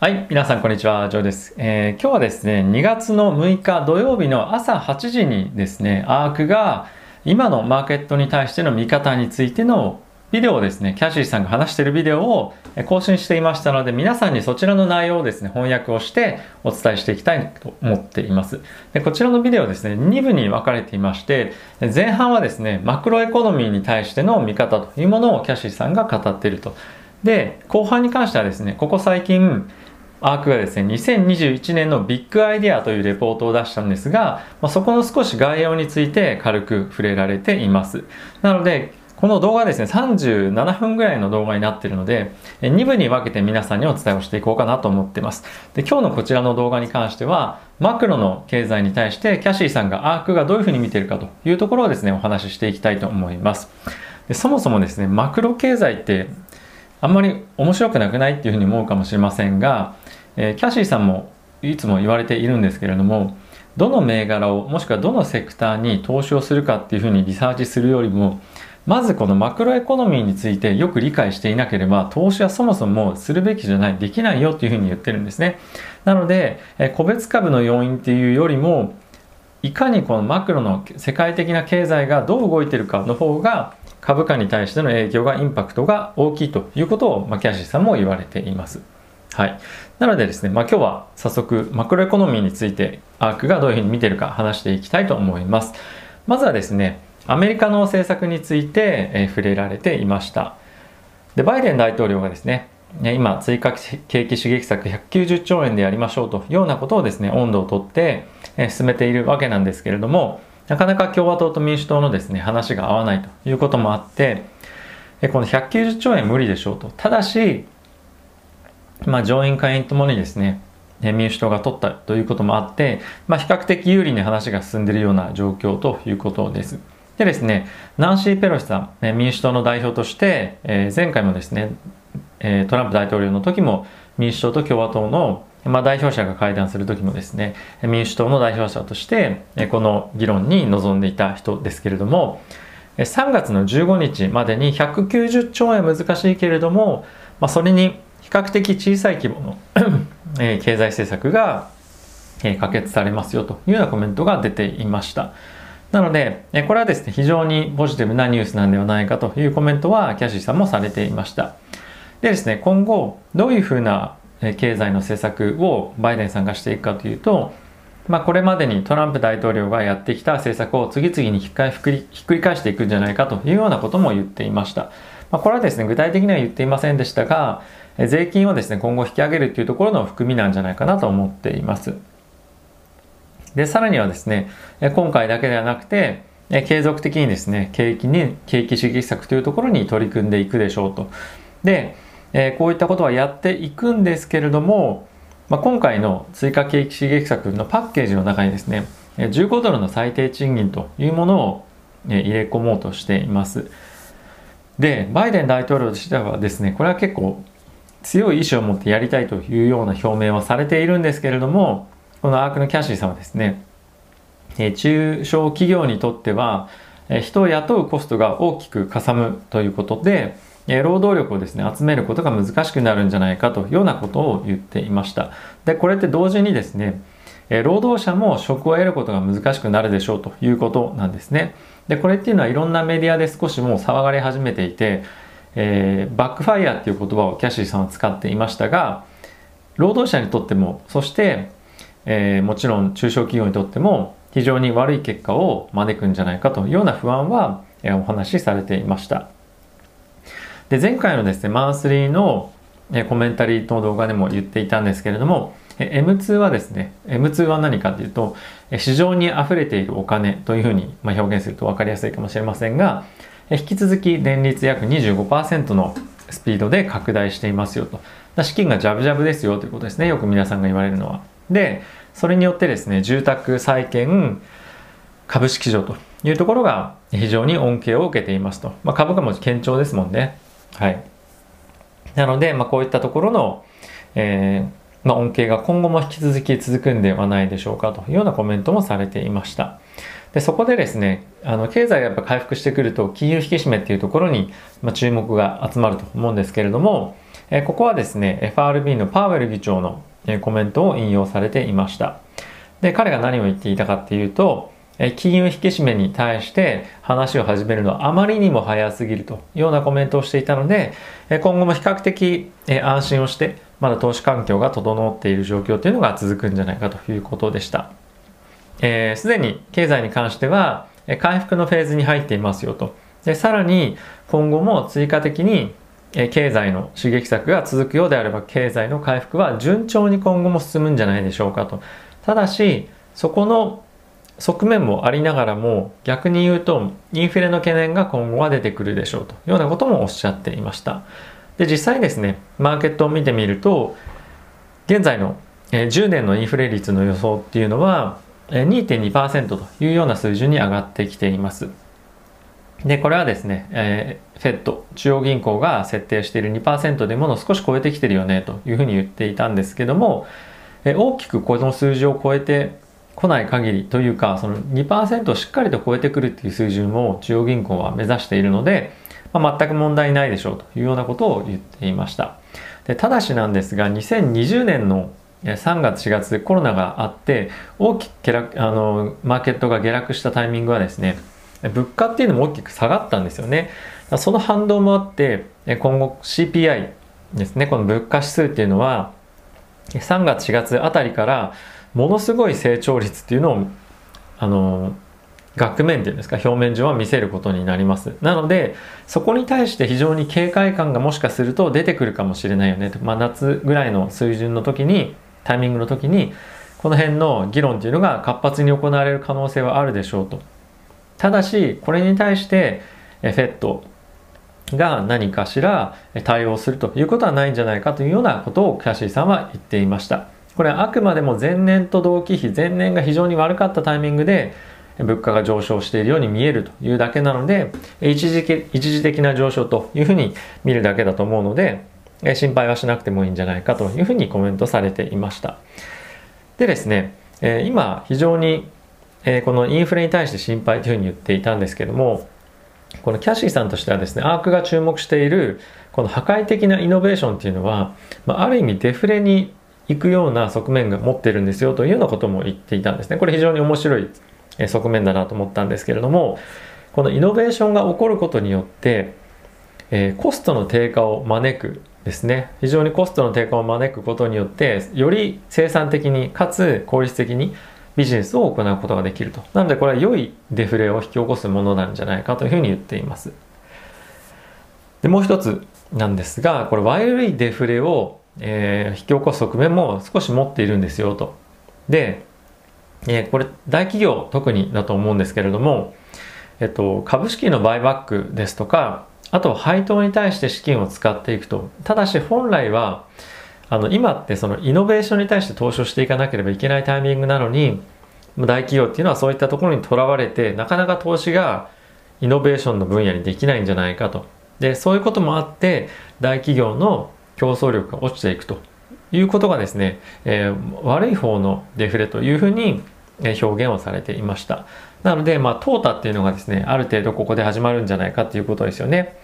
[0.00, 6.86] はい、皆さんこんにちは、ジョーです、えー今日はですね、2月の6日土曜日の朝8時にですね、アークが
[7.24, 10.00] 今のマーケットに対しての見方についての
[10.30, 12.54] ビデオをですね、キャシーさんが話しているビデオを
[12.86, 18.60] 更新していましたので、皆さんにそちらの内容をですね、翻訳をしてお伝えしていきたいと思っています。
[18.92, 26.76] でこちらのビデオですね、2部に分かれていまして、前半はですね、マクロエコノミーに対しての見方というものをキャシーさんが語っていると。
[27.24, 29.68] で、後半に関してはですね、ここ最近、
[30.20, 38.04] アークがですね、2021年のビッグアイデアというレポートを出したんですが、まあ、そこの少し概要について軽く触れられています。
[38.42, 42.30] なので、この動画はですね、37分ぐらいの動画になっているので、
[42.62, 45.42] 2部に分けて皆さんにお伝えをしていこうかなと思っています。
[45.74, 53.68] で、今日のこちらの動画に関しては、マクロの経済に対してキャシーさんがアークがどういうふうに見ているかというところをですね、お話ししていきたいと思います。
[54.28, 56.28] でそもそもですね、マクロ経済って
[57.00, 59.96] あんまり面白くなくないっていうふうに思うかもしれませんが、
[60.36, 61.30] えーキャシーさんも
[61.62, 63.36] いつも言われているんですけれども
[63.76, 68.40] どの銘柄をもしくはどのセクターに投資をするかっていうふうにリサーチするよりも
[68.86, 75.58] まずこのマクロエコノミーについてよく理解していなければ投資はそもそもするべきじゃないできないよっていうふうに言ってるんですね。
[76.06, 78.94] なので、え個別株の要因っていうよりも
[79.62, 88.80] いかにこのマクロの世界的な経済がどう動いているかの方が株価に対しての影響がインパクトが大きいということを、まあ、キャシーさんも言われています。
[89.34, 89.60] はい、
[89.98, 95.74] なのでですね、まあ、今日は早速マクロエコノミーについてアークがどういうふうに見てるか話していきたいと思います。
[96.26, 100.54] まずはですねアメリカの政策について、えー触れられていました。
[101.36, 102.68] でバイデン大統領がですね
[103.02, 103.74] 今追加
[104.08, 108.26] 景気刺激策190兆円でやりましょうというようなことをですね温度をとって
[108.58, 114.42] え進めているわけなんですけれどもなかなか共和党と民主党のですね話が合わないということもあって
[115.32, 117.64] この190兆円無理でしょうとただし、
[119.06, 120.60] まあ、上院下院ともにですね
[121.00, 126.80] 民主党が取ったということもあって、まあ、比較的有利に話が進んでいるような状況ということです。
[127.18, 127.66] でですね、
[127.98, 131.72] ナンシー・ペロシさん、民主党の代表として、え前回もですね、
[132.40, 133.86] トランプ大統領の時も
[134.18, 142.40] 民主党と共和党の、まあ、代表者が会談する時もですね民主党の代表者としてこの議論に臨んでいた人ですけれども
[142.96, 147.04] 3月の15日までに190兆円難しいけれども、
[147.40, 149.58] まあ、それに比較的小さい規模の
[150.36, 151.70] 経済政策が
[152.60, 155.32] 可決されますよというようなコメントが出ていました。
[155.92, 161.54] なので、これはですね、非常にポジティブなニュースなんではないかというコメントはキャシーさんもされていました。
[162.20, 167.52] でですね、今後、どういうふうな経済の政策をバイデンさんがしていくかというと、
[168.08, 174.90] まあ、これまでにトランプ大統領がやってきた政策を次々にひっくり返していくんじゃないかというようなことも言っていました。
[175.30, 177.62] まあ、これはですね、具体的には言っていませんでしたが、
[177.98, 181.94] 税金をですね、今後引き上げるというところの含みなんじゃないかなと思っています。
[183.54, 184.48] で、さらにはですね、
[184.94, 186.22] 今回だけではなくて、
[186.66, 191.10] 継続的にですね、景気に、景気刺激策というところに取り組んでいくでしょうと。
[191.62, 191.96] で、
[192.32, 195.08] えこういったことはやっていくんですけれども、
[195.48, 201.64] まあ、今回の追加景気刺激策のパッケージの中にですね、15ドルの最低賃金というものを
[202.06, 203.70] 入れ込もうとしています。
[204.78, 207.42] で、バイデン大統領としてはですね、これは結構
[208.02, 211.88] 強い意志を持ってやりたいというような表明はされているんですけれども、
[212.22, 213.62] このアークのキャシーさんはですね、
[214.76, 216.68] 中小企業にとっては、
[217.22, 220.36] 人を雇うコストが大きくかさむということで、
[220.68, 225.30] 労働力をですね、集めることが難しくなるんじゃないかというようなことを言っていました。
[225.64, 227.00] で、これって同時にですね、
[227.48, 231.54] 労働者も職を得ることが難しくなるでしょうということなんですね。
[231.88, 235.02] で、これっていうのはいろんなメディアで少しもう騒がれ始めていて、
[235.54, 239.04] えーバックファイヤーっていう言葉をキャシーさんは使っていましたが、
[239.76, 241.50] 労働者にとっても、そして、
[242.04, 249.37] えーもちろん中小企業にとっても非常に悪い結果を招くんじゃないかというような不安は、えお話しされていました。
[250.68, 252.52] で、前回のですね、マンスリーの、
[253.08, 258.36] コメンタリーの動画でも言っていたんですけれども、M2 はですね、M2 は何かというと、
[258.76, 263.04] 市場に溢れているお金というふうに、表現すると分かりやすいかもしれませんが、
[263.50, 265.94] 引き続き年率約25%の
[266.30, 268.00] スピードで拡大していますよと。
[268.42, 270.06] 資金がジャブジャブですよということですね。
[270.06, 271.22] よく皆さんが言われるのは。
[271.50, 271.82] で、
[272.14, 274.40] それによってですね、住宅、債券、
[275.26, 278.72] 株式市場というところが非常に恩恵を受けていますと。
[278.84, 280.38] まあ、株価も堅調ですもんね。
[280.74, 281.02] はい。
[282.14, 283.64] なので、まあ、こういったところの、
[284.14, 284.78] えー
[285.08, 289.80] まあ、恩恵が今後も引き続き続くんではないでしょうかというようなコメントもされていました。
[290.32, 297.16] でそこでですねあの経済がやっぱ回復してくると金融引き締めっていうところに、ま、注目が集まると思うんですけれども、
[297.50, 302.20] えここはですね FRB のパウエル議長の、えコメントを引用されていました
[302.82, 310.92] で彼が何を言っていたかっていうとえ金融引き締めに対して話を始めるのはあまりにも早すぎるというようなコメントをしていたので
[311.28, 312.50] 今後も比較的
[312.82, 317.92] 安心をしてまだ投資環境が整っている状況というのが続くんじゃないかということでした。
[318.78, 320.88] す、えー、で、に経済に関しては
[321.20, 322.94] 回復のフェーズに入っていますよと。
[323.24, 323.96] で、さらに
[324.28, 325.74] 今後も追加的に
[326.12, 331.82] 経済の刺激策が続くようであれば経済の回復は順調に今後も進むんじゃないでしょうかと。
[332.24, 333.84] ただし、そこの
[334.38, 341.02] 側面もありながらも逆に言うとインフレの懸念が今後は出てくるでしょうというようなこともおっしゃっていました。
[341.56, 343.96] で実際ですねマーケットを見てみると
[344.86, 345.36] 現在の
[345.70, 351.68] 10年のインフレ率の予想っていうのは2.2%というような水準に上がってきています。
[352.84, 360.26] で、これはですね、えー、フェット、中央銀行が設定している2%でもの少し超えてきてるよねというふうに言っていたんですけども、
[360.84, 362.78] え、大きくこの数字を超えて
[363.18, 368.92] こない限りというか、その2%をしっかりと超えてくるっていう水準を中央銀行は目指しているので、
[369.32, 372.38] まあ、全く問題ないでしょうというようなことを言っていました。
[372.86, 375.10] でただしなんですが2020年の
[375.42, 377.50] 3月4月コロナがあって
[377.80, 381.18] 大きく下落あのマーケットが下落したタイミングはですね
[381.62, 383.70] 物価っていうのも大きく下がったんですよね。
[384.16, 385.46] その反動もあって
[385.80, 386.90] 今後 CPI
[387.34, 389.12] ですねこの物価指数っていうのは
[389.88, 391.52] 3月4月あたりから
[391.94, 393.66] ものすごい成長率っていうのを
[394.38, 394.94] あの
[395.56, 398.14] 額面っていうんですか表面上は見せることになります。
[398.22, 398.76] なので
[399.06, 405.14] そこに対して非常に警戒感がもしかすると出てくるかもしれないよねまあ、夏ぐらいの水準の時に
[405.44, 406.32] タイミングの時に
[406.78, 410.40] この辺の議論っていうのが活発に行われる可能性はあるでしょうと。
[411.18, 412.82] ただしこれに対して
[413.20, 413.82] フェット
[414.72, 420.28] が何かしら対応するということはないんじゃないかというようなことをキャシーさんは言っていました。
[420.58, 424.52] これはあくまでも前年と同期比前年が非常に悪かったタイミングで
[424.98, 427.70] 物価が上昇しているように見えるというだけなので
[428.00, 430.34] 一時的一時的な上昇というふうに
[430.64, 431.84] 見るだけだと思うので
[432.34, 435.58] 心配はしなくてもいいんじゃないかというふうにコメントされていました。
[436.56, 437.14] でですね
[437.64, 438.66] 今非常に
[439.44, 442.28] このインフレに対して心配というふうに言っていたんですけども
[443.02, 445.60] このキャシーさんとしてはですねアークが注目している
[445.92, 447.94] この破壊的なイノベーションっていうのは、
[448.26, 449.56] まあ、る意味デフレに
[449.88, 453.16] 行くような側面が持ってるんですよというようなことも言っていたんですね。
[453.16, 454.08] これ非常に面白い
[454.66, 456.38] 側面だなと思ったんですけれども
[456.92, 459.14] このイノベーションが起こることによって、
[459.90, 462.50] えー、コストの低下を招くですね。
[462.60, 467.54] 非常にコストの低下を招くことによってより生産的にかつ効率的に
[467.96, 469.42] ビジネスを行うことができると。
[469.54, 473.32] なのでこれは良いデフレを引き起こすものなんじゃないかというふうに言っています。
[475.02, 481.34] でもう一つなんですがこれ悪いデフレを、えー、引き起こす側面も少し持っているんですよと。
[481.88, 482.26] で
[483.06, 485.94] えー、これ大企業特にだと思うんですけれども、
[486.58, 491.68] えっと、株式のバイバックですとかあと配当に対して資金を使っていくと。
[491.84, 493.04] ただし本来は
[493.68, 497.82] あの今ってそのイノベーションに対して投資をしていかなければいけないタイミングなのに
[498.38, 501.68] 大企業っていうのはそういったところにとらわれてなかなか投資が
[502.22, 504.24] イノベーションの分野にできないんじゃないかと。
[504.58, 505.88] でそういうこともあって
[506.20, 508.58] 大企業の競争力が落ちていくと
[509.12, 512.82] いうことがですね、えー、悪い方のデフレというふうに
[513.20, 514.66] 表現をされていました。
[515.02, 519.16] なので、まあ、淘汰っていうのがですね、ある程度ここで始まるんじゃないかっていうことですよね。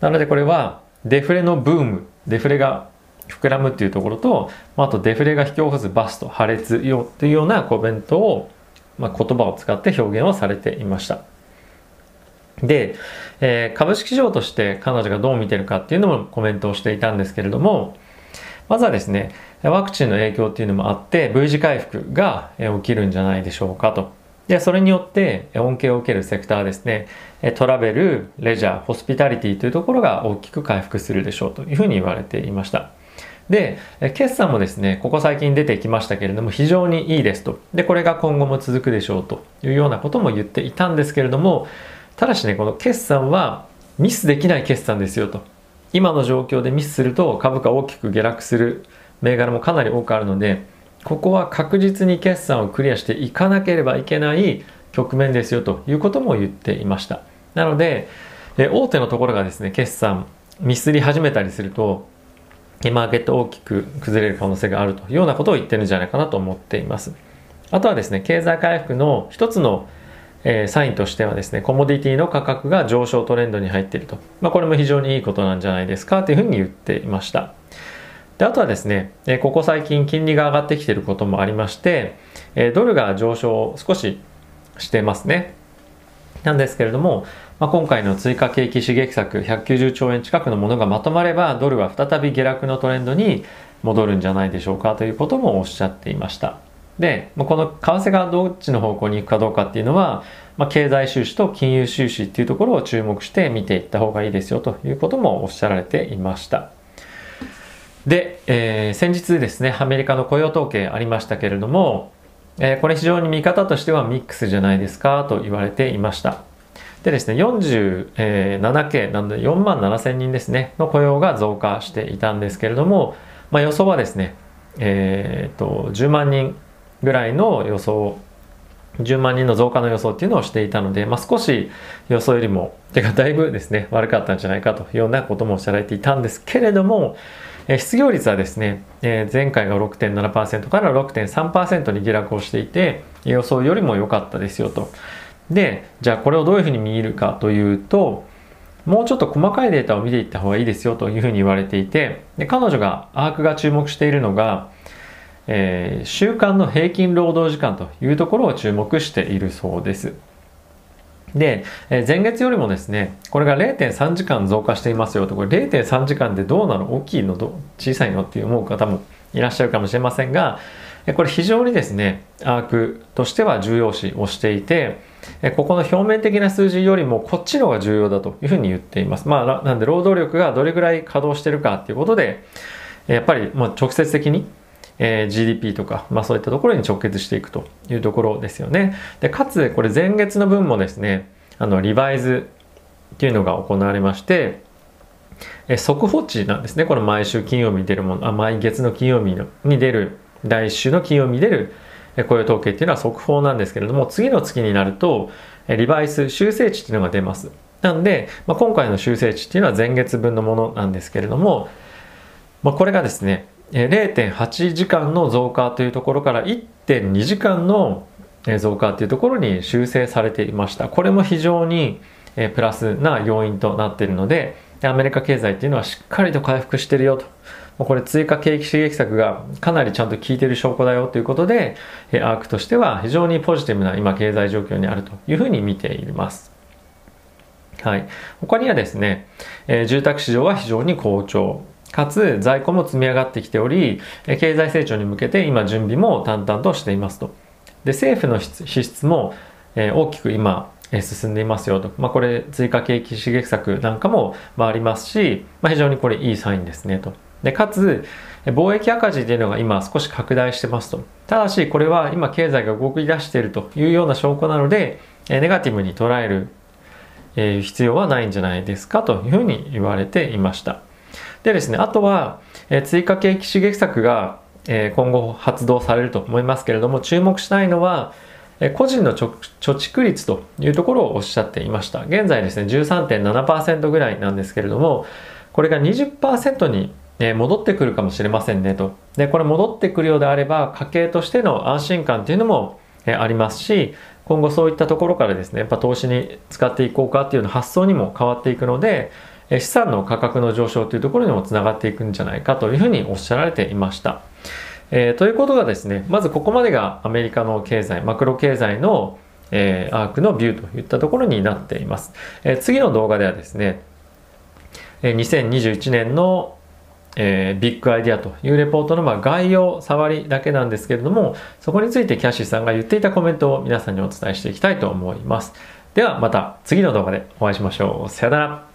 [0.00, 2.88] なのでこれは、デフレのブーム、デフレが
[3.28, 8.50] 膨らむっていうところと、あとデフレが引き起こすバスト、破裂よというようなコメントを、
[8.98, 11.22] まあ、言葉を使って表現をされていました。
[12.62, 12.96] で、
[13.40, 17.96] えー、株式市場として彼女がどう見てるかっていうのもコメントをしていたんですけれども、
[18.68, 24.12] まずはですね、ワクチンの影響っていうのもあって V 字回復が起きるんじゃないでしょうかと。
[24.46, 27.06] で、それによって恩恵を受けるセクターですね、
[27.56, 32.90] トラベル、レジャー、ホスピタリティというところが大きく回復するでしょうというふうに言われていました。
[33.50, 33.78] で、
[34.14, 37.58] 決算もですね、ここ最近出てきましたけれども、非常にいいですと。
[37.72, 41.66] で、これが今後も続くでしょうというようなことも言っていたんですけれども、
[42.18, 43.66] ただしね、この決算は
[43.98, 45.40] ミスできない決算ですよと。
[45.92, 48.84] 今の状況でミスすると株価大きく下落する
[49.22, 50.66] 銘柄もかなり多くあるので
[51.04, 57.22] ここは確実に決算をクリアしていかなければいけない局面ですよということも言っていました
[57.54, 58.08] なので
[58.58, 60.26] 大手のところがですね決算
[60.60, 62.06] ミスり始めたりすると
[62.92, 67.14] マーケット大きく崩れる可能性があるというようなことを言ってるんじゃないかなと思っています
[67.70, 69.88] あとはですね経済回復の一つの
[70.44, 74.18] えー、サインとしてはですね、コモディティの価格が上昇トレンドに入っていると。
[74.40, 77.54] まあ、これも非常にいいことなんじゃないですかというふうに言っていました。
[78.38, 82.14] であとはですね、えここ最近金利が上がってきていることもありまして、
[82.54, 84.20] えドルが上昇少し
[84.78, 85.54] してますね。
[86.44, 87.26] なんですけれども、
[87.58, 93.44] まあ、今回の追加景気刺激策190兆円近くのものがまとまればドルは再び下落のトレンドに
[93.82, 96.67] 戻るんじゃないでしょうかということもおっしゃっていました。
[96.98, 100.24] で、まあこの為替がどっちの方向に行くかどうかっていうのは、
[100.56, 106.72] まあ、経済収支と金融収支っていうところを注目して見ていった方がいいですよということもおっしゃられていました。
[108.06, 112.10] で、えー、先日ですね、アメリカの雇用統計ありましたけれども、
[112.58, 116.42] えー、これ非常に見方としてはミックスじゃないですかと言われていました。
[117.04, 123.14] でですね、47K なので4万7千人ですね、の雇用が増加していたんですけれども、
[123.52, 124.34] まあ、予想はですね、
[124.78, 126.56] えー、と、10万人
[127.02, 128.18] ぐらいの予想
[129.00, 131.70] 10万人の増加の予想っていうのをしていたので、まあ、少し
[132.08, 137.16] 予想よりも、てかだいぶですね、悪かったんじゃないかというようなこともおっしゃられていたんですけれども、
[137.68, 144.90] え失業率はですね、え前回が6.7%から6.3%に下落をしていて、予想よりも良かったですよと。
[145.50, 148.24] で、じゃあこれをどういうふうに見るかというと、
[148.86, 154.70] もうちょっと細かいデータを見ていった方がいいですよというふうに言われていて、で彼女が、アークが注目しているのが、
[155.48, 160.12] えー、週間の平均労働時間というところを注目しているそうです。
[161.34, 166.94] で、えー、前月よりもですね、これが0.3時間増加していますよと、これ0.3時間でどうなの？
[166.94, 167.34] 大きいの？
[167.78, 168.22] 小さいの？
[168.22, 169.00] って思う方も
[169.32, 170.58] いらっしゃるかもしれませんが、
[171.16, 174.98] これ非常にですね、アークとしては重要視をしていて、
[175.56, 179.26] ここの表面的な数字よりもこっちの方が重要だというふうに言っています。
[179.26, 182.44] まあ、なんで労働力がどれぐらい稼働してるかっていうことで、
[183.06, 184.46] やっぱりまあ直接的に
[184.98, 188.96] えー、GDP とか、まあ、そういったところに直結していくというところですよね。
[189.20, 191.28] でかつこれ前月の分もですね
[191.58, 192.48] あのリバイズ
[193.14, 194.62] っていうのが行われまして、
[195.68, 201.72] え速報値なんですねこれ毎週金曜日に出るものあ毎月の金曜日に出る第1週の金曜日に出る
[202.26, 205.30] 雇用統計っていうのは速報なんですけれども次の月になると
[205.68, 207.50] リバイス修正値っていうのが出ます。
[207.82, 211.68] なんで、まあ、今回の修正値っていうのは前月分のものなんですけれども、
[212.64, 218.06] まあ、これがですね0.8時間の増加というところから1.2時間の
[218.58, 220.88] 増加というところに修正されていました。
[220.88, 222.00] これも非常に
[222.54, 227.26] プラスな要因となっているので、アメリカ経済っていうのはしっかりと回復してるよと。
[227.84, 231.76] これ追加景気刺激策がかなりちゃんと効いてる証拠だよということで、
[232.12, 236.50] アークとしては非常にポジティブな今経済状況にあるというふうに見ています。
[237.82, 238.08] はい。
[238.40, 239.28] 他にはですね
[239.68, 241.62] え、住宅市場は非常に好調。
[241.92, 247.34] かつ在庫も積み上がってきており、経済成長に向けて今準備も淡々としていますと。
[247.84, 249.34] で、政府の支出も
[249.74, 251.92] 大きく今進んでいますよと。
[251.98, 257.12] まあ、これ追加景気刺激策なんかもありますし、まあ、非常にこれいいサインですねと。
[257.42, 258.04] で、かつ、
[258.46, 261.04] 貿易赤字というのが今少し拡大してますと。
[261.26, 266.48] ただし、これは今経済が動き出しているというような証拠なので、ネガティブに捉える
[267.62, 270.80] 必要はないんじゃないですかというふうに言われていました。
[271.42, 278.12] でですね、あとは、え追加景気刺激策が、え今後発動されると思いますけれども、注目したいのは、
[278.60, 282.04] え個人の貯蓄率というところをおっしゃっていました。
[282.04, 285.06] 現在ですね、13.7%ぐらいなんですけれども、
[285.52, 288.92] これが20%にえ戻ってくるかもしれませんねと。
[289.16, 292.78] で、これ戻ってくるようであれば、家計としての安心感っていうのも
[293.10, 299.10] えありますし、今後そういったところからですね、やっぱ投資に使っていこうかっていうの発想にも変わっていくので、
[299.50, 304.22] 資産の価格の上昇というところにもつながっていくんじゃないかというふうにおっしゃられていました。
[304.90, 309.18] えー、ということがですね、まずここまでがアメリカの経済、マクロ経済の、
[309.50, 312.12] えー、アークのビューといったところになっています。
[312.44, 313.80] えー、次の動画ではですね、
[315.02, 316.58] 2021年の
[317.20, 325.52] えー、ビッグアイデアというレポートのまあ概要、触りだけなんですけれども、そこについてキャッシーさんが言っていたコメントを皆さんにお伝えしていきたいと思います。
[325.94, 328.08] ではまた次の動画でお会いしましょう。
[328.08, 328.67] さよなら。